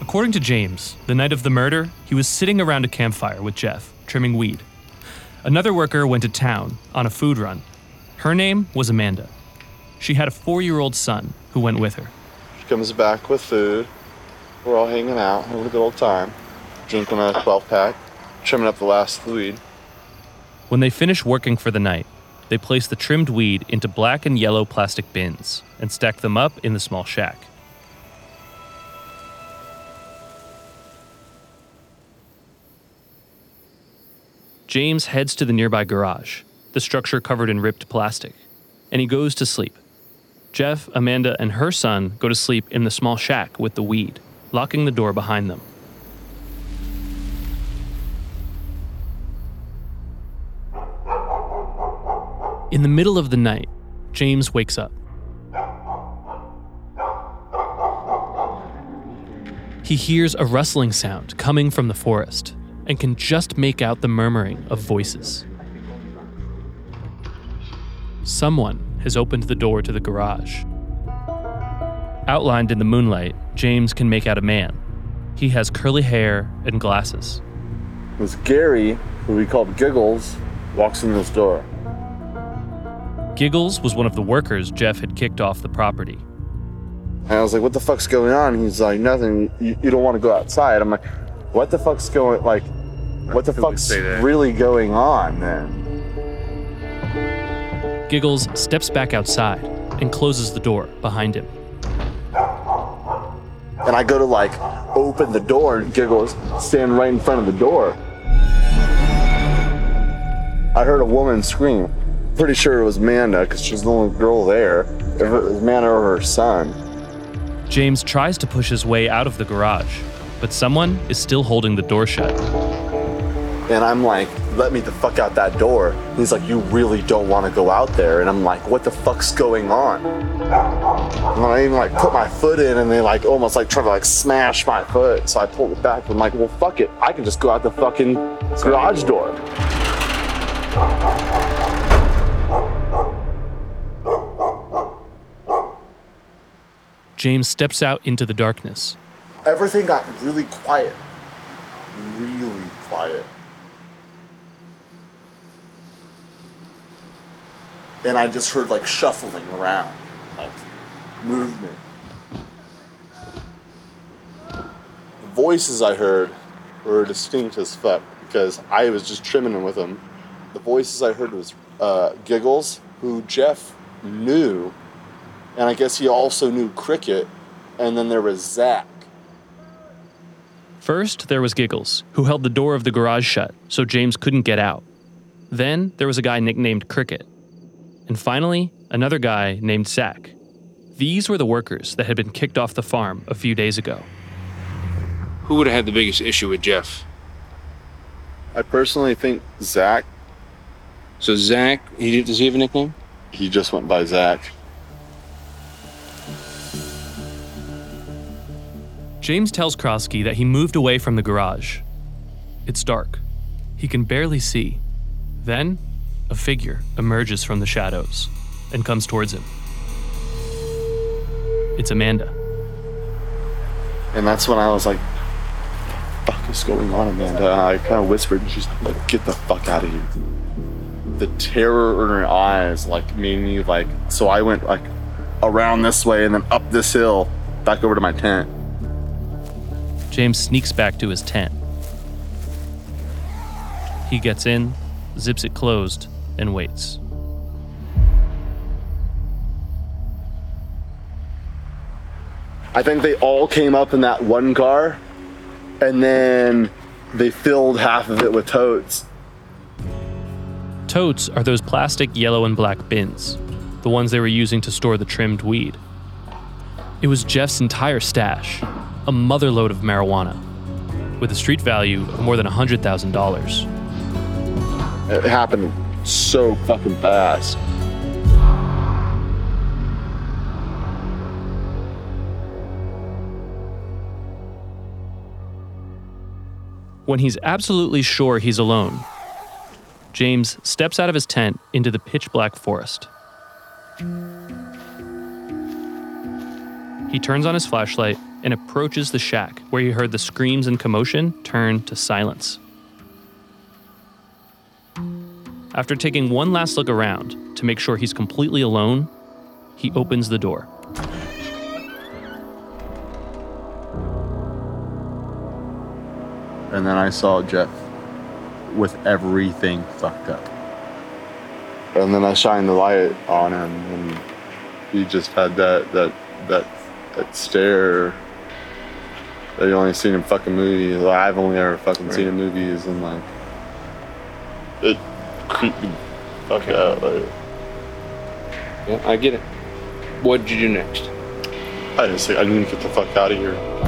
According 0.00 0.32
to 0.32 0.40
James, 0.40 0.96
the 1.06 1.14
night 1.14 1.32
of 1.32 1.42
the 1.42 1.50
murder, 1.50 1.90
he 2.06 2.14
was 2.14 2.26
sitting 2.26 2.62
around 2.62 2.86
a 2.86 2.88
campfire 2.88 3.42
with 3.42 3.54
Jeff, 3.54 3.92
trimming 4.06 4.38
weed. 4.38 4.62
Another 5.44 5.72
worker 5.72 6.06
went 6.06 6.22
to 6.22 6.30
town 6.30 6.78
on 6.94 7.04
a 7.04 7.10
food 7.10 7.36
run. 7.36 7.60
Her 8.16 8.34
name 8.34 8.68
was 8.74 8.88
Amanda. 8.88 9.28
She 9.98 10.14
had 10.14 10.28
a 10.28 10.30
four 10.30 10.62
year 10.62 10.78
old 10.78 10.94
son 10.94 11.34
who 11.52 11.60
went 11.60 11.80
with 11.80 11.94
her. 11.94 12.08
She 12.60 12.66
comes 12.66 12.92
back 12.92 13.28
with 13.28 13.40
food. 13.40 13.86
We're 14.64 14.76
all 14.76 14.86
hanging 14.86 15.18
out, 15.18 15.44
having 15.44 15.66
a 15.66 15.68
good 15.68 15.82
old 15.82 15.96
time, 15.96 16.32
drinking 16.88 17.18
a 17.18 17.32
12 17.42 17.68
pack, 17.68 17.94
trimming 18.44 18.66
up 18.66 18.78
the 18.78 18.84
last 18.84 19.24
weed. 19.26 19.58
When 20.68 20.80
they 20.80 20.90
finish 20.90 21.24
working 21.24 21.56
for 21.56 21.70
the 21.70 21.80
night, 21.80 22.06
they 22.48 22.58
place 22.58 22.86
the 22.86 22.96
trimmed 22.96 23.28
weed 23.28 23.64
into 23.68 23.88
black 23.88 24.26
and 24.26 24.38
yellow 24.38 24.64
plastic 24.64 25.10
bins 25.12 25.62
and 25.78 25.92
stack 25.92 26.18
them 26.18 26.36
up 26.36 26.58
in 26.64 26.72
the 26.72 26.80
small 26.80 27.04
shack. 27.04 27.38
James 34.66 35.06
heads 35.06 35.34
to 35.34 35.46
the 35.46 35.52
nearby 35.52 35.84
garage, 35.84 36.42
the 36.74 36.80
structure 36.80 37.22
covered 37.22 37.48
in 37.48 37.60
ripped 37.60 37.88
plastic, 37.88 38.34
and 38.92 39.00
he 39.00 39.06
goes 39.06 39.34
to 39.34 39.46
sleep. 39.46 39.74
Jeff, 40.58 40.88
Amanda, 40.92 41.36
and 41.38 41.52
her 41.52 41.70
son 41.70 42.14
go 42.18 42.28
to 42.28 42.34
sleep 42.34 42.66
in 42.72 42.82
the 42.82 42.90
small 42.90 43.16
shack 43.16 43.60
with 43.60 43.76
the 43.76 43.82
weed, 43.84 44.18
locking 44.50 44.86
the 44.86 44.90
door 44.90 45.12
behind 45.12 45.48
them. 45.48 45.60
In 52.72 52.82
the 52.82 52.88
middle 52.88 53.18
of 53.18 53.30
the 53.30 53.36
night, 53.36 53.68
James 54.12 54.52
wakes 54.52 54.76
up. 54.76 54.90
He 59.84 59.94
hears 59.94 60.34
a 60.34 60.44
rustling 60.44 60.90
sound 60.90 61.38
coming 61.38 61.70
from 61.70 61.86
the 61.86 61.94
forest 61.94 62.56
and 62.88 62.98
can 62.98 63.14
just 63.14 63.56
make 63.56 63.80
out 63.80 64.00
the 64.00 64.08
murmuring 64.08 64.66
of 64.70 64.80
voices. 64.80 65.46
Someone 68.24 68.87
has 69.00 69.16
opened 69.16 69.44
the 69.44 69.54
door 69.54 69.82
to 69.82 69.92
the 69.92 70.00
garage. 70.00 70.64
Outlined 72.26 72.70
in 72.70 72.78
the 72.78 72.84
moonlight, 72.84 73.34
James 73.54 73.94
can 73.94 74.08
make 74.08 74.26
out 74.26 74.38
a 74.38 74.42
man. 74.42 74.76
He 75.36 75.48
has 75.50 75.70
curly 75.70 76.02
hair 76.02 76.50
and 76.66 76.80
glasses. 76.80 77.40
It 78.18 78.20
was 78.20 78.36
Gary, 78.36 78.98
who 79.26 79.36
we 79.36 79.46
called 79.46 79.76
Giggles, 79.76 80.36
walks 80.74 81.02
in 81.04 81.12
this 81.12 81.30
door. 81.30 81.64
Giggles 83.36 83.80
was 83.80 83.94
one 83.94 84.04
of 84.04 84.16
the 84.16 84.22
workers 84.22 84.70
Jeff 84.70 84.98
had 84.98 85.14
kicked 85.14 85.40
off 85.40 85.62
the 85.62 85.68
property. 85.68 86.18
And 87.24 87.32
I 87.32 87.42
was 87.42 87.52
like, 87.52 87.62
what 87.62 87.72
the 87.72 87.80
fuck's 87.80 88.06
going 88.06 88.32
on? 88.32 88.58
He's 88.58 88.80
like, 88.80 88.98
nothing. 88.98 89.50
You, 89.60 89.78
you 89.82 89.90
don't 89.90 90.02
want 90.02 90.16
to 90.16 90.18
go 90.18 90.34
outside. 90.34 90.82
I'm 90.82 90.90
like, 90.90 91.04
what 91.52 91.70
the 91.70 91.78
fuck's 91.78 92.08
going, 92.08 92.42
like, 92.42 92.64
what 93.32 93.44
the 93.44 93.52
fuck's 93.52 93.90
really 93.92 94.52
going 94.52 94.92
on 94.92 95.38
then? 95.38 95.87
Giggles 98.08 98.48
steps 98.54 98.88
back 98.88 99.12
outside 99.12 99.62
and 100.00 100.10
closes 100.10 100.52
the 100.52 100.60
door 100.60 100.86
behind 101.02 101.34
him. 101.34 101.46
And 103.86 103.94
I 103.94 104.02
go 104.02 104.18
to 104.18 104.24
like 104.24 104.58
open 104.96 105.32
the 105.32 105.40
door 105.40 105.78
and 105.78 105.92
Giggles 105.92 106.34
stand 106.58 106.96
right 106.96 107.08
in 107.08 107.20
front 107.20 107.40
of 107.40 107.46
the 107.46 107.58
door. 107.58 107.96
I 110.74 110.84
heard 110.84 111.00
a 111.00 111.04
woman 111.04 111.42
scream. 111.42 111.92
Pretty 112.36 112.54
sure 112.54 112.80
it 112.80 112.84
was 112.84 112.98
Amanda 112.98 113.40
because 113.40 113.60
she's 113.60 113.82
the 113.82 113.90
only 113.90 114.16
girl 114.16 114.46
there. 114.46 114.82
If 115.16 115.22
it 115.22 115.30
was 115.30 115.62
Amanda 115.62 115.88
or 115.88 116.16
her 116.16 116.22
son. 116.22 116.74
James 117.68 118.02
tries 118.02 118.38
to 118.38 118.46
push 118.46 118.70
his 118.70 118.86
way 118.86 119.08
out 119.08 119.26
of 119.26 119.36
the 119.38 119.44
garage, 119.44 120.00
but 120.40 120.52
someone 120.52 120.98
is 121.08 121.18
still 121.18 121.42
holding 121.42 121.76
the 121.76 121.82
door 121.82 122.06
shut. 122.06 122.32
And 123.70 123.84
I'm 123.84 124.02
like, 124.02 124.28
let 124.58 124.72
me 124.72 124.80
the 124.80 124.90
fuck 124.90 125.20
out 125.20 125.36
that 125.36 125.56
door. 125.56 125.90
And 125.90 126.18
he's 126.18 126.32
like, 126.32 126.42
you 126.42 126.58
really 126.62 127.00
don't 127.02 127.28
want 127.28 127.46
to 127.46 127.52
go 127.52 127.70
out 127.70 127.88
there. 127.90 128.20
And 128.20 128.28
I'm 128.28 128.42
like, 128.42 128.68
what 128.68 128.82
the 128.82 128.90
fuck's 128.90 129.30
going 129.30 129.70
on? 129.70 130.04
And 130.04 130.52
I 130.52 131.64
even 131.64 131.76
like 131.76 131.94
put 131.94 132.12
my 132.12 132.28
foot 132.28 132.58
in 132.58 132.76
and 132.76 132.90
they 132.90 133.00
like 133.00 133.24
almost 133.24 133.54
like 133.54 133.70
try 133.70 133.84
to 133.84 133.88
like 133.88 134.04
smash 134.04 134.66
my 134.66 134.82
foot. 134.84 135.28
So 135.28 135.38
I 135.38 135.46
pulled 135.46 135.72
it 135.72 135.82
back. 135.82 136.08
I'm 136.08 136.18
like, 136.18 136.34
well, 136.34 136.48
fuck 136.48 136.80
it. 136.80 136.90
I 137.00 137.12
can 137.12 137.24
just 137.24 137.38
go 137.38 137.50
out 137.50 137.62
the 137.62 137.70
fucking 137.70 138.14
garage 138.60 139.04
door. 139.04 139.32
James 147.16 147.48
steps 147.48 147.80
out 147.80 148.04
into 148.04 148.26
the 148.26 148.34
darkness. 148.34 148.96
Everything 149.46 149.86
got 149.86 150.04
really 150.22 150.44
quiet. 150.44 150.94
Really 152.18 152.68
quiet. 152.88 153.24
And 158.04 158.16
I 158.16 158.28
just 158.28 158.50
heard 158.50 158.70
like 158.70 158.86
shuffling 158.86 159.46
around, 159.50 159.94
like 160.36 160.50
movement. 161.24 161.76
The 164.48 165.28
voices 165.34 165.82
I 165.82 165.94
heard 165.94 166.30
were 166.84 167.04
distinct 167.04 167.58
as 167.58 167.74
fuck 167.74 168.02
because 168.26 168.60
I 168.70 168.90
was 168.90 169.06
just 169.06 169.24
trimming 169.24 169.62
with 169.64 169.74
them. 169.74 170.00
The 170.52 170.60
voices 170.60 171.02
I 171.02 171.12
heard 171.12 171.32
was 171.32 171.54
uh, 171.80 172.14
Giggles, 172.24 172.80
who 173.00 173.22
Jeff 173.22 173.74
knew, 174.02 174.72
and 175.56 175.68
I 175.68 175.74
guess 175.74 175.98
he 175.98 176.08
also 176.08 176.50
knew 176.50 176.70
Cricket, 176.70 177.26
and 177.78 177.96
then 177.96 178.08
there 178.08 178.22
was 178.22 178.44
Zach. 178.44 178.86
First, 180.80 181.28
there 181.28 181.42
was 181.42 181.52
Giggles, 181.52 182.04
who 182.12 182.24
held 182.24 182.42
the 182.42 182.48
door 182.48 182.74
of 182.74 182.84
the 182.84 182.90
garage 182.90 183.26
shut 183.26 183.54
so 183.68 183.84
James 183.84 184.16
couldn't 184.16 184.42
get 184.42 184.58
out. 184.58 184.82
Then, 185.50 185.92
there 185.96 186.06
was 186.06 186.18
a 186.18 186.22
guy 186.22 186.40
nicknamed 186.40 186.88
Cricket, 186.88 187.26
and 188.08 188.18
finally, 188.18 188.72
another 188.90 189.18
guy 189.18 189.58
named 189.62 189.86
Zach. 189.86 190.30
These 190.96 191.28
were 191.28 191.38
the 191.38 191.46
workers 191.46 191.94
that 191.96 192.06
had 192.06 192.16
been 192.16 192.30
kicked 192.30 192.58
off 192.58 192.74
the 192.74 192.82
farm 192.82 193.22
a 193.28 193.34
few 193.34 193.54
days 193.54 193.78
ago. 193.78 194.02
Who 195.44 195.56
would 195.56 195.66
have 195.66 195.76
had 195.76 195.86
the 195.86 195.92
biggest 195.92 196.20
issue 196.20 196.48
with 196.48 196.60
Jeff? 196.60 197.04
I 198.54 198.62
personally 198.62 199.14
think 199.14 199.42
Zach. 199.60 200.04
So 201.20 201.36
Zach, 201.36 201.82
he 201.98 202.22
does 202.22 202.38
he 202.38 202.46
have 202.46 202.54
a 202.54 202.58
nickname? 202.58 202.94
He 203.30 203.48
just 203.48 203.72
went 203.72 203.86
by 203.86 204.04
Zach. 204.04 204.40
James 209.20 209.52
tells 209.52 209.76
Krosky 209.76 210.24
that 210.24 210.34
he 210.34 210.44
moved 210.44 210.74
away 210.74 210.98
from 210.98 211.16
the 211.16 211.22
garage. 211.22 211.80
It's 212.66 212.82
dark. 212.82 213.18
He 213.76 213.86
can 213.86 214.04
barely 214.04 214.40
see. 214.40 214.78
Then 215.44 215.78
a 216.30 216.34
figure 216.34 216.80
emerges 216.96 217.44
from 217.44 217.60
the 217.60 217.66
shadows 217.66 218.28
and 218.72 218.84
comes 218.84 219.06
towards 219.06 219.32
him. 219.32 219.42
It's 221.78 221.90
Amanda. 221.90 222.34
And 224.14 224.26
that's 224.26 224.48
when 224.48 224.58
I 224.58 224.68
was 224.68 224.84
like, 224.84 224.98
"What 224.98 226.26
the 226.26 226.32
fuck 226.32 226.50
is 226.50 226.64
going 226.64 226.92
on, 226.92 227.08
Amanda? 227.08 227.52
And 227.52 227.60
I 227.60 227.78
kind 227.78 228.02
of 228.02 228.08
whispered, 228.08 228.40
and 228.40 228.50
she's 228.50 228.66
like, 228.82 229.08
get 229.08 229.24
the 229.24 229.32
fuck 229.32 229.68
out 229.68 229.84
of 229.84 229.90
here. 229.90 230.08
The 231.18 231.26
terror 231.38 232.04
in 232.04 232.10
her 232.10 232.26
eyes, 232.26 232.86
like, 232.86 233.16
made 233.16 233.38
me, 233.38 233.62
like, 233.62 233.86
so 234.08 234.28
I 234.28 234.42
went, 234.42 234.64
like, 234.64 234.82
around 235.42 235.82
this 235.82 236.04
way 236.04 236.24
and 236.24 236.34
then 236.34 236.44
up 236.50 236.68
this 236.70 236.92
hill, 236.92 237.30
back 237.64 237.84
over 237.84 237.94
to 237.94 238.00
my 238.00 238.12
tent. 238.12 238.48
James 240.10 240.38
sneaks 240.38 240.72
back 240.72 240.98
to 240.98 241.08
his 241.08 241.22
tent. 241.22 241.52
He 244.10 244.18
gets 244.18 244.46
in, 244.46 244.74
zips 245.18 245.44
it 245.44 245.54
closed, 245.54 246.08
and 246.38 246.54
waits. 246.54 246.98
I 252.74 252.82
think 252.82 253.02
they 253.02 253.16
all 253.16 253.48
came 253.48 253.74
up 253.74 253.92
in 253.92 254.02
that 254.02 254.22
one 254.22 254.54
car, 254.54 254.98
and 255.80 256.02
then 256.02 256.70
they 257.12 257.30
filled 257.30 257.80
half 257.80 258.08
of 258.08 258.22
it 258.22 258.32
with 258.32 258.46
totes. 258.46 259.04
Totes 260.86 261.28
are 261.28 261.42
those 261.42 261.60
plastic 261.60 262.10
yellow 262.14 262.44
and 262.44 262.54
black 262.54 262.88
bins, 262.88 263.36
the 263.82 263.88
ones 263.88 264.10
they 264.10 264.20
were 264.20 264.26
using 264.26 264.60
to 264.60 264.70
store 264.70 264.96
the 264.96 265.04
trimmed 265.04 265.42
weed. 265.42 265.76
It 267.02 267.08
was 267.08 267.24
Jeff's 267.24 267.60
entire 267.60 268.00
stash, 268.00 268.62
a 268.62 269.12
motherload 269.12 269.70
of 269.70 269.78
marijuana, 269.78 270.36
with 271.20 271.32
a 271.32 271.34
street 271.34 271.60
value 271.60 272.02
of 272.02 272.20
more 272.20 272.36
than 272.36 272.46
$100,000. 272.46 275.10
It 275.10 275.24
happened 275.24 275.72
so 276.04 276.54
fucking 276.66 276.96
fast. 276.96 277.58
When 287.06 287.18
he's 287.20 287.38
absolutely 287.42 288.02
sure 288.02 288.38
he's 288.38 288.58
alone, 288.58 288.98
James 290.12 290.58
steps 290.62 291.00
out 291.00 291.08
of 291.08 291.14
his 291.14 291.24
tent 291.24 291.58
into 291.72 291.90
the 291.90 291.98
pitch 291.98 292.30
black 292.32 292.54
forest. 292.54 293.08
He 297.10 297.18
turns 297.18 297.46
on 297.46 297.54
his 297.54 297.64
flashlight 297.64 298.18
and 298.44 298.52
approaches 298.52 299.10
the 299.10 299.18
shack 299.18 299.60
where 299.70 299.80
he 299.80 299.90
heard 299.90 300.12
the 300.12 300.18
screams 300.18 300.66
and 300.66 300.78
commotion 300.78 301.32
turn 301.44 301.82
to 301.84 301.96
silence. 301.96 302.58
After 305.78 305.94
taking 305.94 306.28
one 306.28 306.52
last 306.52 306.76
look 306.76 306.88
around 306.88 307.56
to 307.56 307.64
make 307.64 307.78
sure 307.78 307.96
he's 307.96 308.12
completely 308.12 308.62
alone, 308.62 309.08
he 309.76 309.92
opens 309.92 310.28
the 310.28 310.36
door. 310.36 310.66
And 316.72 316.84
then 316.84 316.96
I 316.96 317.10
saw 317.10 317.42
Jeff 317.42 317.70
with 318.74 318.96
everything 319.06 319.84
fucked 319.98 320.28
up. 320.28 320.44
And 321.94 322.12
then 322.12 322.24
I 322.24 322.34
shined 322.34 322.68
the 322.68 322.72
light 322.72 323.14
on 323.28 323.52
him 323.52 323.70
and 323.70 324.18
he 324.90 325.04
just 325.04 325.30
had 325.30 325.54
that 325.54 325.92
that 325.92 326.12
that 326.48 326.66
that 327.14 327.36
stare 327.36 328.12
that 329.58 329.68
you 329.68 329.74
only 329.74 329.94
seen 329.94 330.14
in 330.14 330.24
fucking 330.24 330.56
movies. 330.56 331.00
Like, 331.00 331.18
I've 331.18 331.38
only 331.38 331.56
ever 331.56 331.78
fucking 331.78 332.10
seen 332.10 332.26
in 332.26 332.34
movies 332.34 332.84
and 332.86 333.00
like 333.00 333.22
it 333.22 333.22
creeped 333.22 333.36
me 333.36 333.37
fuck 335.58 336.68
out. 336.68 337.02
Like 337.02 337.24
Yeah, 338.86 339.02
I 339.04 339.16
get 339.16 339.34
it. 339.34 339.40
What 340.22 340.42
did 340.42 340.50
you 340.50 340.68
do 340.68 340.74
next? 340.74 341.02
I 341.98 342.06
just 342.06 342.30
I 342.30 342.44
need 342.44 342.64
to 342.64 342.70
get 342.70 342.80
the 342.80 342.88
fuck 342.90 343.16
out 343.16 343.32
of 343.32 343.38
here. 343.38 343.87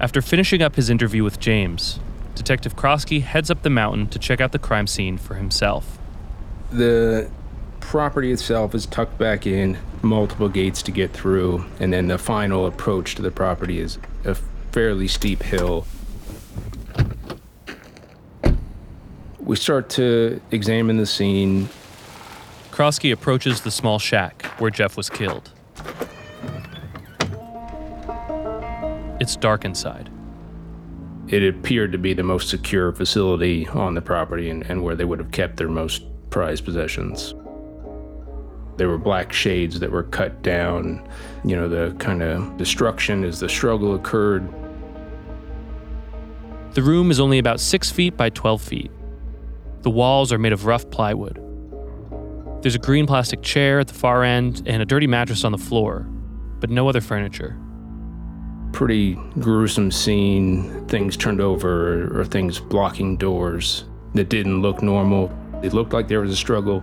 After 0.00 0.22
finishing 0.22 0.62
up 0.62 0.76
his 0.76 0.88
interview 0.88 1.22
with 1.22 1.38
James, 1.38 2.00
Detective 2.34 2.74
Krosky 2.74 3.20
heads 3.20 3.50
up 3.50 3.62
the 3.62 3.68
mountain 3.68 4.06
to 4.08 4.18
check 4.18 4.40
out 4.40 4.52
the 4.52 4.58
crime 4.58 4.86
scene 4.86 5.18
for 5.18 5.34
himself. 5.34 5.98
The 6.72 7.30
property 7.80 8.32
itself 8.32 8.74
is 8.74 8.86
tucked 8.86 9.18
back 9.18 9.46
in, 9.46 9.76
multiple 10.00 10.48
gates 10.48 10.80
to 10.84 10.90
get 10.90 11.12
through, 11.12 11.66
and 11.80 11.92
then 11.92 12.08
the 12.08 12.16
final 12.16 12.64
approach 12.64 13.14
to 13.16 13.22
the 13.22 13.30
property 13.30 13.78
is 13.78 13.98
a 14.24 14.36
fairly 14.72 15.06
steep 15.06 15.42
hill. 15.42 15.86
We 19.38 19.56
start 19.56 19.90
to 19.90 20.40
examine 20.50 20.96
the 20.96 21.06
scene. 21.06 21.68
Krosky 22.70 23.12
approaches 23.12 23.60
the 23.60 23.70
small 23.70 23.98
shack 23.98 24.46
where 24.58 24.70
Jeff 24.70 24.96
was 24.96 25.10
killed. 25.10 25.50
It's 29.20 29.36
dark 29.36 29.66
inside. 29.66 30.10
It 31.28 31.46
appeared 31.46 31.92
to 31.92 31.98
be 31.98 32.14
the 32.14 32.22
most 32.22 32.48
secure 32.48 32.90
facility 32.90 33.68
on 33.68 33.94
the 33.94 34.00
property 34.00 34.48
and, 34.48 34.62
and 34.64 34.82
where 34.82 34.96
they 34.96 35.04
would 35.04 35.18
have 35.18 35.30
kept 35.30 35.58
their 35.58 35.68
most 35.68 36.02
prized 36.30 36.64
possessions. 36.64 37.34
There 38.78 38.88
were 38.88 38.96
black 38.96 39.30
shades 39.30 39.78
that 39.80 39.92
were 39.92 40.04
cut 40.04 40.42
down. 40.42 41.06
You 41.44 41.54
know, 41.54 41.68
the 41.68 41.94
kind 41.98 42.22
of 42.22 42.56
destruction 42.56 43.22
as 43.22 43.40
the 43.40 43.48
struggle 43.48 43.94
occurred. 43.94 44.48
The 46.72 46.82
room 46.82 47.10
is 47.10 47.20
only 47.20 47.38
about 47.38 47.60
6 47.60 47.90
feet 47.92 48.16
by 48.16 48.30
12 48.30 48.62
feet. 48.62 48.90
The 49.82 49.90
walls 49.90 50.32
are 50.32 50.38
made 50.38 50.54
of 50.54 50.64
rough 50.64 50.88
plywood. 50.90 51.36
There's 52.62 52.74
a 52.74 52.78
green 52.78 53.06
plastic 53.06 53.42
chair 53.42 53.80
at 53.80 53.88
the 53.88 53.94
far 53.94 54.24
end 54.24 54.62
and 54.64 54.80
a 54.80 54.86
dirty 54.86 55.06
mattress 55.06 55.44
on 55.44 55.52
the 55.52 55.58
floor, 55.58 56.06
but 56.58 56.70
no 56.70 56.88
other 56.88 57.02
furniture. 57.02 57.58
Pretty 58.72 59.14
gruesome 59.38 59.90
scene, 59.90 60.86
things 60.86 61.16
turned 61.16 61.40
over 61.40 62.18
or 62.18 62.24
things 62.24 62.58
blocking 62.58 63.16
doors 63.16 63.84
that 64.14 64.28
didn't 64.28 64.62
look 64.62 64.82
normal. 64.82 65.30
It 65.62 65.72
looked 65.72 65.92
like 65.92 66.08
there 66.08 66.20
was 66.20 66.32
a 66.32 66.36
struggle. 66.36 66.82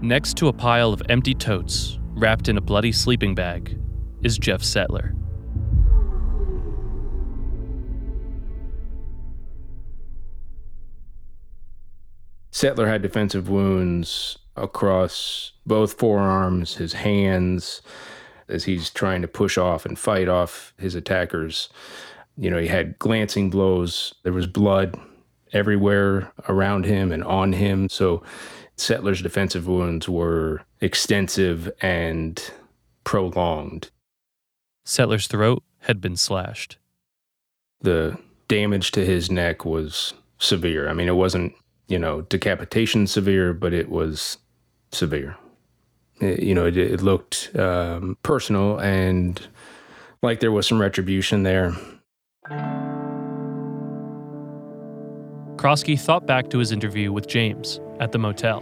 Next 0.00 0.36
to 0.38 0.48
a 0.48 0.52
pile 0.52 0.92
of 0.92 1.02
empty 1.08 1.34
totes, 1.34 1.98
wrapped 2.14 2.48
in 2.48 2.56
a 2.56 2.60
bloody 2.60 2.92
sleeping 2.92 3.34
bag, 3.34 3.78
is 4.22 4.38
Jeff 4.38 4.62
Settler. 4.62 5.14
Settler 12.50 12.88
had 12.88 13.02
defensive 13.02 13.48
wounds 13.48 14.38
across 14.56 15.52
both 15.66 15.92
forearms, 15.92 16.76
his 16.76 16.94
hands, 16.94 17.82
as 18.48 18.64
he's 18.64 18.90
trying 18.90 19.22
to 19.22 19.28
push 19.28 19.58
off 19.58 19.84
and 19.84 19.98
fight 19.98 20.28
off 20.28 20.72
his 20.78 20.94
attackers. 20.94 21.68
You 22.36 22.50
know, 22.50 22.58
he 22.58 22.68
had 22.68 22.98
glancing 22.98 23.50
blows. 23.50 24.14
There 24.22 24.32
was 24.32 24.46
blood 24.46 24.98
everywhere 25.52 26.32
around 26.48 26.84
him 26.84 27.12
and 27.12 27.24
on 27.24 27.52
him. 27.52 27.88
So 27.88 28.22
Settler's 28.76 29.22
defensive 29.22 29.66
wounds 29.66 30.08
were 30.08 30.62
extensive 30.80 31.70
and 31.80 32.40
prolonged. 33.04 33.90
Settler's 34.84 35.26
throat 35.26 35.62
had 35.80 36.00
been 36.00 36.16
slashed. 36.16 36.78
The 37.80 38.18
damage 38.48 38.92
to 38.92 39.04
his 39.04 39.30
neck 39.30 39.64
was 39.64 40.14
severe. 40.38 40.88
I 40.88 40.92
mean, 40.92 41.08
it 41.08 41.16
wasn't, 41.16 41.54
you 41.88 41.98
know, 41.98 42.22
decapitation 42.22 43.06
severe, 43.06 43.52
but 43.52 43.72
it 43.72 43.88
was 43.88 44.38
severe. 44.92 45.36
It, 46.20 46.42
you 46.42 46.54
know, 46.54 46.66
it, 46.66 46.76
it 46.76 47.02
looked 47.02 47.50
um, 47.56 48.16
personal 48.22 48.78
and 48.78 49.40
like 50.22 50.40
there 50.40 50.52
was 50.52 50.66
some 50.66 50.80
retribution 50.80 51.42
there. 51.42 51.72
Krosky 55.56 55.98
thought 55.98 56.26
back 56.26 56.50
to 56.50 56.58
his 56.58 56.72
interview 56.72 57.12
with 57.12 57.26
James 57.26 57.80
at 58.00 58.12
the 58.12 58.18
motel. 58.18 58.60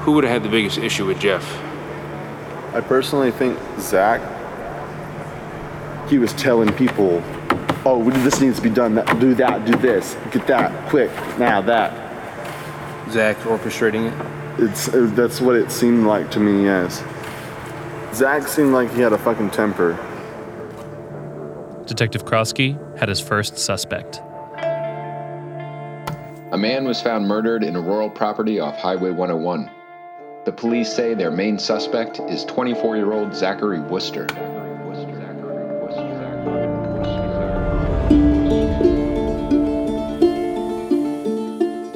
Who 0.00 0.12
would 0.12 0.24
have 0.24 0.32
had 0.32 0.42
the 0.44 0.48
biggest 0.48 0.78
issue 0.78 1.06
with 1.06 1.18
Jeff? 1.18 1.44
I 2.72 2.80
personally 2.80 3.32
think 3.32 3.58
Zach. 3.80 4.20
He 6.08 6.18
was 6.18 6.32
telling 6.34 6.72
people, 6.74 7.20
"Oh, 7.84 8.08
this 8.22 8.40
needs 8.40 8.56
to 8.58 8.62
be 8.62 8.70
done. 8.70 8.94
Do 9.18 9.34
that. 9.34 9.64
Do 9.64 9.76
this. 9.76 10.16
Get 10.30 10.46
that. 10.46 10.88
Quick. 10.88 11.10
Now 11.38 11.60
that." 11.62 11.92
Zach 13.10 13.36
orchestrating 13.38 14.12
it. 14.12 14.35
It's 14.58 14.88
uh, 14.88 15.10
that's 15.14 15.40
what 15.40 15.56
it 15.56 15.70
seemed 15.70 16.06
like 16.06 16.30
to 16.30 16.40
me. 16.40 16.64
Yes. 16.64 17.04
Zach 18.14 18.48
seemed 18.48 18.72
like 18.72 18.90
he 18.92 19.02
had 19.02 19.12
a 19.12 19.18
fucking 19.18 19.50
temper. 19.50 19.92
Detective 21.86 22.24
Krosky 22.24 22.76
had 22.98 23.08
his 23.08 23.20
first 23.20 23.58
suspect. 23.58 24.22
A 26.52 26.58
man 26.58 26.84
was 26.84 27.02
found 27.02 27.28
murdered 27.28 27.62
in 27.62 27.76
a 27.76 27.80
rural 27.80 28.08
property 28.08 28.58
off 28.58 28.76
Highway 28.78 29.10
101. 29.10 29.70
The 30.46 30.52
police 30.52 30.90
say 30.90 31.12
their 31.12 31.30
main 31.30 31.58
suspect 31.58 32.18
is 32.20 32.44
24 32.46 32.96
year 32.96 33.12
old 33.12 33.34
Zachary 33.34 33.80
Wooster. 33.80 34.26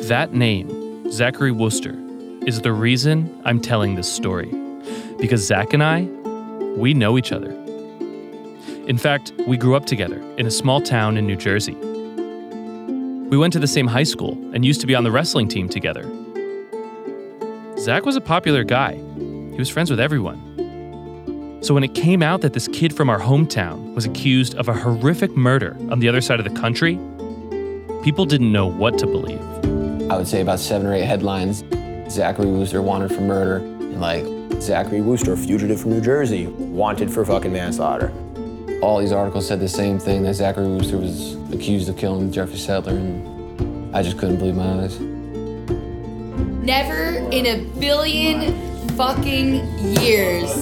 That 0.09 0.33
name, 0.33 1.11
Zachary 1.13 1.53
Wooster, 1.53 1.95
is 2.47 2.63
the 2.63 2.73
reason 2.73 3.41
I'm 3.45 3.61
telling 3.61 3.95
this 3.95 4.11
story. 4.13 4.51
Because 5.19 5.47
Zach 5.47 5.73
and 5.73 5.83
I, 5.83 6.03
we 6.77 6.95
know 6.95 7.19
each 7.19 7.33
other. 7.33 7.51
In 8.87 8.97
fact, 8.97 9.33
we 9.47 9.57
grew 9.57 9.77
up 9.77 9.85
together 9.85 10.21
in 10.39 10.47
a 10.47 10.51
small 10.51 10.81
town 10.81 11.17
in 11.17 11.27
New 11.27 11.37
Jersey. 11.37 11.75
We 11.75 13.37
went 13.37 13.53
to 13.53 13.59
the 13.59 13.67
same 13.67 13.87
high 13.87 14.05
school 14.05 14.33
and 14.55 14.65
used 14.65 14.81
to 14.81 14.87
be 14.87 14.95
on 14.95 15.05
the 15.05 15.11
wrestling 15.11 15.49
team 15.49 15.69
together. 15.69 16.03
Zach 17.79 18.05
was 18.05 18.17
a 18.17 18.21
popular 18.21 18.65
guy, 18.65 18.95
he 18.95 19.57
was 19.57 19.69
friends 19.69 19.91
with 19.91 20.01
everyone. 20.01 20.49
So 21.63 21.75
when 21.75 21.85
it 21.85 21.95
came 21.95 22.23
out 22.23 22.41
that 22.41 22.55
this 22.55 22.69
kid 22.69 22.97
from 22.97 23.11
our 23.11 23.21
hometown 23.21 23.95
was 23.95 24.07
accused 24.07 24.55
of 24.55 24.69
a 24.69 24.73
horrific 24.73 25.37
murder 25.37 25.77
on 25.91 26.01
the 26.01 26.09
other 26.09 26.23
side 26.23 26.41
of 26.41 26.45
the 26.45 26.59
country, 26.59 26.99
people 28.03 28.25
didn't 28.25 28.51
know 28.51 28.67
what 28.67 28.99
to 28.99 29.07
believe. 29.07 29.41
I 30.11 30.17
would 30.17 30.27
say 30.27 30.41
about 30.41 30.59
seven 30.59 30.87
or 30.87 30.95
eight 30.95 31.05
headlines. 31.05 31.63
Zachary 32.11 32.47
Wooster 32.47 32.83
wanted 32.83 33.13
for 33.13 33.21
murder, 33.21 33.59
and 33.59 34.01
like 34.01 34.25
Zachary 34.61 35.01
Wooster, 35.01 35.37
fugitive 35.37 35.81
from 35.81 35.93
New 35.93 36.01
Jersey, 36.01 36.49
wanted 36.49 37.11
for 37.13 37.25
fucking 37.25 37.53
manslaughter. 37.53 38.13
All 38.83 38.99
these 38.99 39.13
articles 39.13 39.47
said 39.47 39.61
the 39.61 39.69
same 39.69 39.99
thing 39.99 40.25
that 40.25 40.35
Zachary 40.35 40.67
Wooster 40.67 40.99
was 40.99 41.37
accused 41.53 41.89
of 41.89 41.97
killing 41.97 42.33
Jeffrey 42.33 42.57
Settler, 42.57 42.95
and 42.95 43.95
I 43.95 44.03
just 44.03 44.19
couldn't 44.19 44.39
believe 44.39 44.57
my 44.57 44.83
eyes. 44.83 44.99
Never 46.65 47.29
in 47.31 47.47
a 47.47 47.65
billion 47.79 48.89
fucking 48.97 49.55
years, 50.01 50.57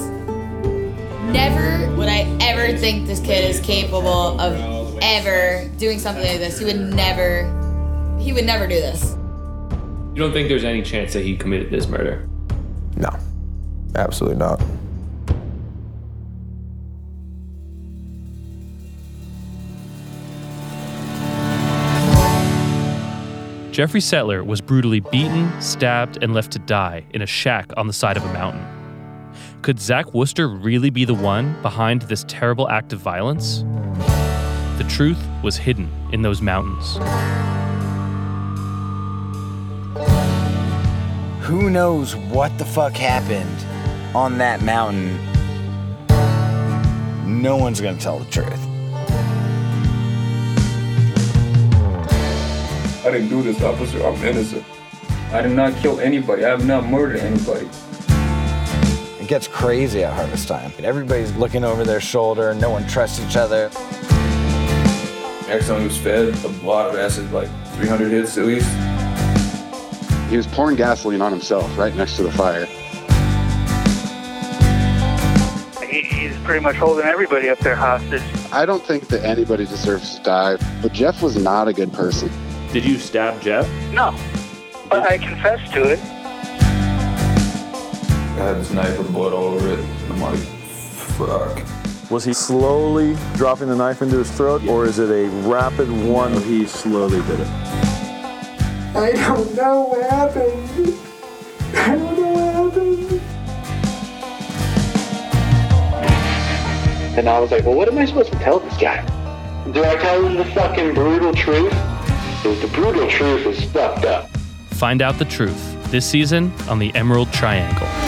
never 1.32 1.94
would 1.96 2.08
I 2.08 2.36
ever 2.42 2.76
think 2.76 3.06
this 3.06 3.20
kid 3.20 3.48
is 3.48 3.58
capable 3.60 4.38
of 4.38 4.98
ever 5.00 5.68
doing 5.78 5.98
something 5.98 6.24
like 6.24 6.38
this. 6.38 6.58
He 6.58 6.66
would 6.66 6.94
never, 6.94 7.44
he 8.20 8.32
would 8.34 8.44
never 8.44 8.66
do 8.66 8.74
this. 8.74 9.17
You 10.18 10.24
don't 10.24 10.32
think 10.32 10.48
there's 10.48 10.64
any 10.64 10.82
chance 10.82 11.12
that 11.12 11.22
he 11.22 11.36
committed 11.36 11.70
this 11.70 11.86
murder? 11.86 12.28
No, 12.96 13.08
absolutely 13.94 14.36
not. 14.36 14.58
Jeffrey 23.70 24.00
Settler 24.00 24.42
was 24.42 24.60
brutally 24.60 24.98
beaten, 24.98 25.52
stabbed, 25.62 26.18
and 26.20 26.34
left 26.34 26.50
to 26.50 26.58
die 26.58 27.04
in 27.14 27.22
a 27.22 27.26
shack 27.26 27.70
on 27.76 27.86
the 27.86 27.92
side 27.92 28.16
of 28.16 28.24
a 28.24 28.32
mountain. 28.32 28.66
Could 29.62 29.78
Zach 29.78 30.14
Wooster 30.14 30.48
really 30.48 30.90
be 30.90 31.04
the 31.04 31.14
one 31.14 31.54
behind 31.62 32.02
this 32.02 32.24
terrible 32.26 32.68
act 32.68 32.92
of 32.92 32.98
violence? 32.98 33.62
The 34.78 34.86
truth 34.88 35.24
was 35.44 35.56
hidden 35.56 35.88
in 36.10 36.22
those 36.22 36.42
mountains. 36.42 36.98
Who 41.48 41.70
knows 41.70 42.14
what 42.14 42.58
the 42.58 42.64
fuck 42.66 42.94
happened 42.94 43.64
on 44.14 44.36
that 44.36 44.60
mountain? 44.60 45.16
No 47.24 47.56
one's 47.56 47.80
gonna 47.80 47.96
tell 47.96 48.18
the 48.18 48.30
truth. 48.30 48.62
I 53.02 53.10
didn't 53.10 53.30
do 53.30 53.42
this, 53.42 53.62
officer. 53.62 54.06
I'm 54.06 54.22
innocent. 54.22 54.62
I 55.32 55.40
did 55.40 55.52
not 55.52 55.74
kill 55.76 55.98
anybody. 56.00 56.44
I 56.44 56.50
have 56.50 56.66
not 56.66 56.84
murdered 56.84 57.20
anybody. 57.20 57.66
It 59.18 59.26
gets 59.26 59.48
crazy 59.48 60.04
at 60.04 60.12
harvest 60.12 60.48
time. 60.48 60.70
Everybody's 60.80 61.34
looking 61.36 61.64
over 61.64 61.82
their 61.82 62.02
shoulder. 62.02 62.52
No 62.52 62.68
one 62.68 62.86
trusts 62.86 63.20
each 63.26 63.38
other. 63.38 63.70
Next 65.48 65.68
time 65.68 65.80
he 65.80 65.86
was 65.86 65.96
fed 65.96 66.34
a 66.44 66.48
lot 66.62 66.90
of 66.90 66.96
acid, 66.96 67.32
like 67.32 67.48
300 67.76 68.10
hits 68.10 68.36
at 68.36 68.44
least. 68.44 68.68
He 70.28 70.36
was 70.36 70.46
pouring 70.46 70.76
gasoline 70.76 71.22
on 71.22 71.32
himself 71.32 71.76
right 71.78 71.94
next 71.94 72.16
to 72.16 72.22
the 72.22 72.30
fire. 72.30 72.66
He, 75.86 76.02
he's 76.02 76.36
pretty 76.40 76.60
much 76.60 76.76
holding 76.76 77.06
everybody 77.06 77.48
up 77.48 77.58
there 77.60 77.74
hostage. 77.74 78.22
I 78.52 78.66
don't 78.66 78.82
think 78.82 79.08
that 79.08 79.24
anybody 79.24 79.64
deserves 79.64 80.18
to 80.18 80.22
die, 80.22 80.56
but 80.82 80.92
Jeff 80.92 81.22
was 81.22 81.42
not 81.42 81.66
a 81.66 81.72
good 81.72 81.94
person. 81.94 82.30
Did 82.74 82.84
you 82.84 82.98
stab 82.98 83.40
Jeff? 83.40 83.66
No, 83.90 84.14
but 84.90 85.10
I 85.10 85.16
confessed 85.16 85.72
to 85.72 85.92
it. 85.92 85.98
I 88.38 88.42
had 88.42 88.58
this 88.58 88.70
knife 88.70 88.98
with 88.98 89.10
blood 89.10 89.32
all 89.32 89.54
over 89.54 89.66
it. 89.66 89.80
I'm 90.10 90.20
like, 90.20 90.38
fuck. 90.38 92.10
Was 92.10 92.24
he 92.24 92.34
slowly 92.34 93.16
dropping 93.34 93.68
the 93.68 93.76
knife 93.76 94.02
into 94.02 94.18
his 94.18 94.30
throat, 94.30 94.62
or 94.66 94.84
is 94.84 94.98
it 94.98 95.10
a 95.10 95.30
rapid 95.48 95.90
one? 95.90 96.34
No, 96.34 96.40
he 96.40 96.66
slowly 96.66 97.22
did 97.22 97.40
it. 97.40 97.87
I 98.94 99.12
don't 99.12 99.54
know 99.54 99.82
what 99.82 100.10
happened. 100.10 100.94
I 101.74 101.94
don't 101.94 102.16
know 102.18 102.28
what 102.32 102.54
happened. 102.54 103.20
And 107.18 107.28
I 107.28 107.38
was 107.38 107.50
like, 107.50 107.64
well, 107.64 107.74
what 107.74 107.88
am 107.88 107.98
I 107.98 108.06
supposed 108.06 108.32
to 108.32 108.38
tell 108.38 108.60
this 108.60 108.76
guy? 108.78 109.04
Do 109.72 109.84
I 109.84 109.96
tell 109.96 110.24
him 110.24 110.36
the 110.36 110.44
fucking 110.46 110.94
brutal 110.94 111.34
truth? 111.34 111.70
Because 111.70 112.60
the 112.62 112.68
brutal 112.68 113.08
truth 113.08 113.46
is 113.46 113.62
fucked 113.70 114.04
up. 114.04 114.30
Find 114.70 115.02
out 115.02 115.18
the 115.18 115.24
truth 115.26 115.90
this 115.90 116.06
season 116.06 116.52
on 116.68 116.78
the 116.78 116.94
Emerald 116.94 117.32
Triangle. 117.32 118.07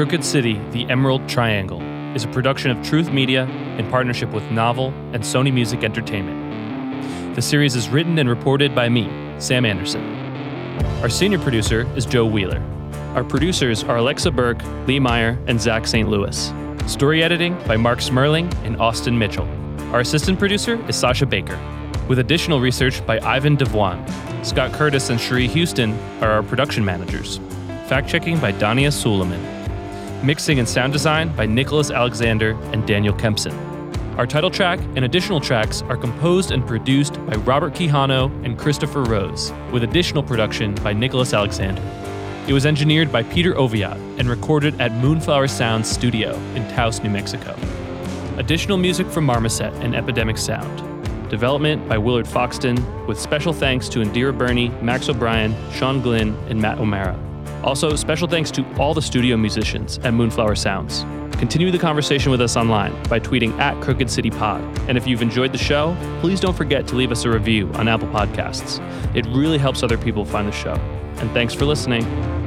Crooked 0.00 0.24
City, 0.24 0.54
The 0.70 0.88
Emerald 0.88 1.28
Triangle 1.28 1.82
is 2.16 2.24
a 2.24 2.28
production 2.28 2.70
of 2.70 2.82
Truth 2.82 3.10
Media 3.12 3.44
in 3.76 3.86
partnership 3.90 4.30
with 4.30 4.50
Novel 4.50 4.94
and 5.12 5.22
Sony 5.22 5.52
Music 5.52 5.84
Entertainment. 5.84 7.36
The 7.36 7.42
series 7.42 7.76
is 7.76 7.90
written 7.90 8.18
and 8.18 8.26
reported 8.26 8.74
by 8.74 8.88
me, 8.88 9.10
Sam 9.38 9.66
Anderson. 9.66 10.02
Our 11.02 11.10
senior 11.10 11.38
producer 11.38 11.86
is 11.98 12.06
Joe 12.06 12.24
Wheeler. 12.24 12.62
Our 13.14 13.22
producers 13.22 13.84
are 13.84 13.98
Alexa 13.98 14.30
Burke, 14.30 14.64
Lee 14.86 14.98
Meyer, 14.98 15.38
and 15.46 15.60
Zach 15.60 15.86
St. 15.86 16.08
Louis. 16.08 16.50
Story 16.86 17.22
editing 17.22 17.52
by 17.66 17.76
Mark 17.76 17.98
Smerling 17.98 18.50
and 18.64 18.80
Austin 18.80 19.18
Mitchell. 19.18 19.46
Our 19.92 20.00
assistant 20.00 20.38
producer 20.38 20.82
is 20.88 20.96
Sasha 20.96 21.26
Baker, 21.26 21.60
with 22.08 22.20
additional 22.20 22.58
research 22.58 23.04
by 23.04 23.20
Ivan 23.20 23.54
Devoine. 23.54 24.02
Scott 24.46 24.72
Curtis 24.72 25.10
and 25.10 25.20
Cherie 25.20 25.46
Houston 25.48 25.92
are 26.22 26.30
our 26.30 26.42
production 26.42 26.86
managers. 26.86 27.38
Fact 27.86 28.08
checking 28.08 28.38
by 28.38 28.50
Dania 28.50 28.90
Suleiman. 28.90 29.59
Mixing 30.22 30.58
and 30.58 30.68
sound 30.68 30.92
design 30.92 31.34
by 31.34 31.46
Nicholas 31.46 31.90
Alexander 31.90 32.50
and 32.72 32.86
Daniel 32.86 33.14
Kempson. 33.14 33.54
Our 34.18 34.26
title 34.26 34.50
track 34.50 34.78
and 34.94 35.02
additional 35.06 35.40
tracks 35.40 35.80
are 35.82 35.96
composed 35.96 36.50
and 36.50 36.66
produced 36.66 37.14
by 37.24 37.36
Robert 37.36 37.72
Quijano 37.72 38.26
and 38.44 38.58
Christopher 38.58 39.02
Rose, 39.02 39.50
with 39.72 39.82
additional 39.82 40.22
production 40.22 40.74
by 40.76 40.92
Nicholas 40.92 41.32
Alexander. 41.32 41.80
It 42.46 42.52
was 42.52 42.66
engineered 42.66 43.10
by 43.10 43.22
Peter 43.22 43.54
Oviatt 43.54 43.96
and 44.18 44.28
recorded 44.28 44.78
at 44.78 44.92
Moonflower 44.92 45.48
Sound 45.48 45.86
Studio 45.86 46.34
in 46.54 46.68
Taos, 46.74 47.02
New 47.02 47.08
Mexico. 47.08 47.56
Additional 48.36 48.76
music 48.76 49.06
from 49.06 49.24
Marmoset 49.24 49.72
and 49.76 49.94
Epidemic 49.94 50.36
Sound. 50.36 51.30
Development 51.30 51.88
by 51.88 51.96
Willard 51.96 52.26
Foxton, 52.26 53.06
with 53.06 53.18
special 53.18 53.54
thanks 53.54 53.88
to 53.88 54.00
Indira 54.00 54.36
Burney, 54.36 54.68
Max 54.82 55.08
O'Brien, 55.08 55.56
Sean 55.72 56.02
Glynn, 56.02 56.36
and 56.50 56.60
Matt 56.60 56.78
O'Mara. 56.78 57.18
Also, 57.62 57.94
special 57.96 58.26
thanks 58.26 58.50
to 58.52 58.64
all 58.76 58.94
the 58.94 59.02
studio 59.02 59.36
musicians 59.36 59.98
at 59.98 60.14
Moonflower 60.14 60.54
Sounds. 60.54 61.04
Continue 61.38 61.70
the 61.70 61.78
conversation 61.78 62.30
with 62.30 62.40
us 62.40 62.56
online 62.56 62.92
by 63.04 63.18
tweeting 63.18 63.58
at 63.58 63.80
Crooked 63.82 64.10
City 64.10 64.30
Pod. 64.30 64.60
And 64.88 64.98
if 64.98 65.06
you've 65.06 65.22
enjoyed 65.22 65.52
the 65.52 65.58
show, 65.58 65.96
please 66.20 66.40
don't 66.40 66.56
forget 66.56 66.86
to 66.88 66.96
leave 66.96 67.10
us 67.10 67.24
a 67.24 67.30
review 67.30 67.70
on 67.74 67.88
Apple 67.88 68.08
Podcasts. 68.08 68.78
It 69.16 69.26
really 69.26 69.58
helps 69.58 69.82
other 69.82 69.96
people 69.96 70.24
find 70.24 70.46
the 70.46 70.52
show. 70.52 70.74
And 71.16 71.30
thanks 71.32 71.54
for 71.54 71.64
listening. 71.64 72.39